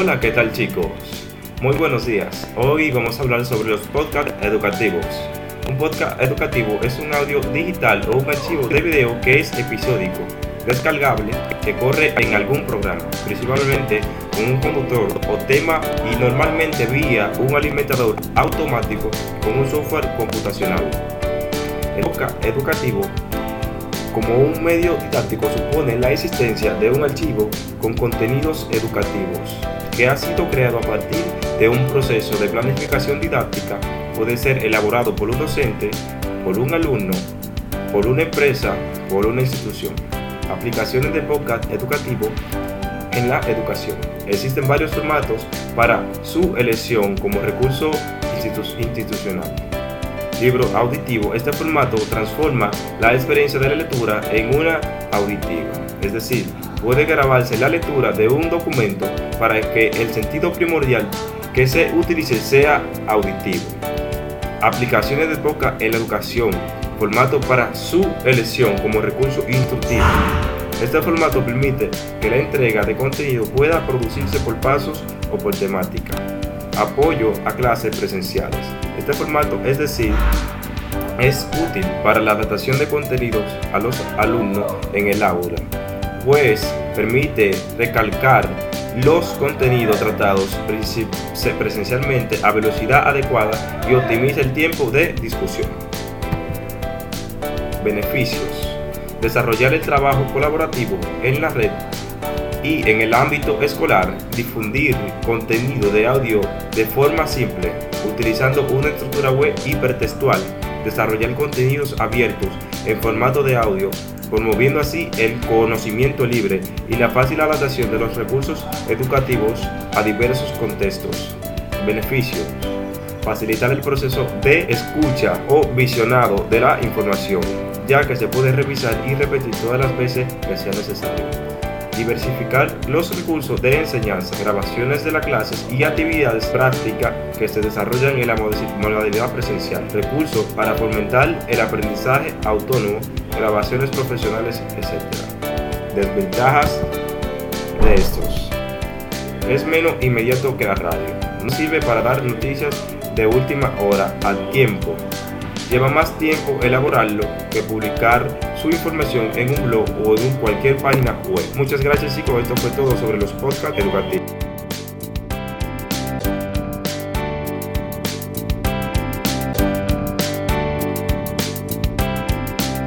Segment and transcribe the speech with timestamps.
[0.00, 0.86] Hola, ¿qué tal chicos?
[1.60, 2.48] Muy buenos días.
[2.56, 5.04] Hoy vamos a hablar sobre los podcasts educativos.
[5.68, 10.20] Un podcast educativo es un audio digital o un archivo de video que es episódico,
[10.64, 11.32] descargable,
[11.64, 14.00] que corre en algún programa, principalmente
[14.36, 15.80] con un conductor o tema
[16.12, 19.10] y normalmente vía un alimentador automático
[19.42, 20.88] con un software computacional.
[21.96, 23.00] El podcast educativo
[24.14, 29.58] como un medio didáctico supone la existencia de un archivo con contenidos educativos
[29.98, 31.24] que ha sido creado a partir
[31.58, 33.80] de un proceso de planificación didáctica,
[34.14, 35.90] puede ser elaborado por un docente,
[36.44, 37.12] por un alumno,
[37.90, 38.76] por una empresa,
[39.10, 39.92] por una institución.
[40.52, 42.28] Aplicaciones de podcast educativo
[43.10, 43.96] en la educación.
[44.28, 47.90] Existen varios formatos para su elección como recurso
[48.78, 49.52] institucional
[50.40, 55.87] libro auditivo, este formato transforma la experiencia de la lectura en una auditiva.
[56.02, 56.46] Es decir,
[56.82, 59.06] puede grabarse la lectura de un documento
[59.38, 61.08] para que el sentido primordial
[61.54, 63.64] que se utilice sea auditivo.
[64.62, 66.50] Aplicaciones de poca en la educación,
[66.98, 70.04] formato para su elección como recurso instructivo.
[70.82, 76.16] Este formato permite que la entrega de contenido pueda producirse por pasos o por temática
[76.78, 78.60] apoyo a clases presenciales.
[78.96, 80.12] Este formato, es decir,
[81.18, 85.56] es útil para la adaptación de contenidos a los alumnos en el aula,
[86.24, 88.48] pues permite recalcar
[89.04, 90.58] los contenidos tratados
[91.58, 95.68] presencialmente a velocidad adecuada y optimiza el tiempo de discusión.
[97.84, 98.68] Beneficios.
[99.20, 101.70] Desarrollar el trabajo colaborativo en la red
[102.62, 106.40] y en el ámbito escolar difundir contenido de audio
[106.74, 107.72] de forma simple,
[108.08, 110.40] utilizando una estructura web hipertextual,
[110.84, 112.50] desarrollar contenidos abiertos
[112.84, 113.90] en formato de audio,
[114.30, 119.60] promoviendo así el conocimiento libre y la fácil adaptación de los recursos educativos
[119.96, 121.34] a diversos contextos.
[121.86, 122.46] Beneficios.
[123.22, 127.42] Facilitar el proceso de escucha o visionado de la información,
[127.86, 131.57] ya que se puede revisar y repetir todas las veces que sea necesario
[131.98, 138.18] diversificar los recursos de enseñanza, grabaciones de las clases y actividades prácticas que se desarrollan
[138.18, 143.00] en la modalidad presencial, recursos para fomentar el aprendizaje autónomo,
[143.36, 145.02] grabaciones profesionales, etc.
[145.94, 146.80] Desventajas
[147.82, 148.50] de estos.
[149.48, 151.14] Es menos inmediato que la radio.
[151.42, 152.74] No sirve para dar noticias
[153.16, 154.94] de última hora al tiempo
[155.70, 158.26] Lleva más tiempo elaborarlo que publicar
[158.60, 161.44] su información en un blog o en cualquier página web.
[161.56, 164.47] Muchas gracias chicos, esto fue todo sobre los podcasts educativos.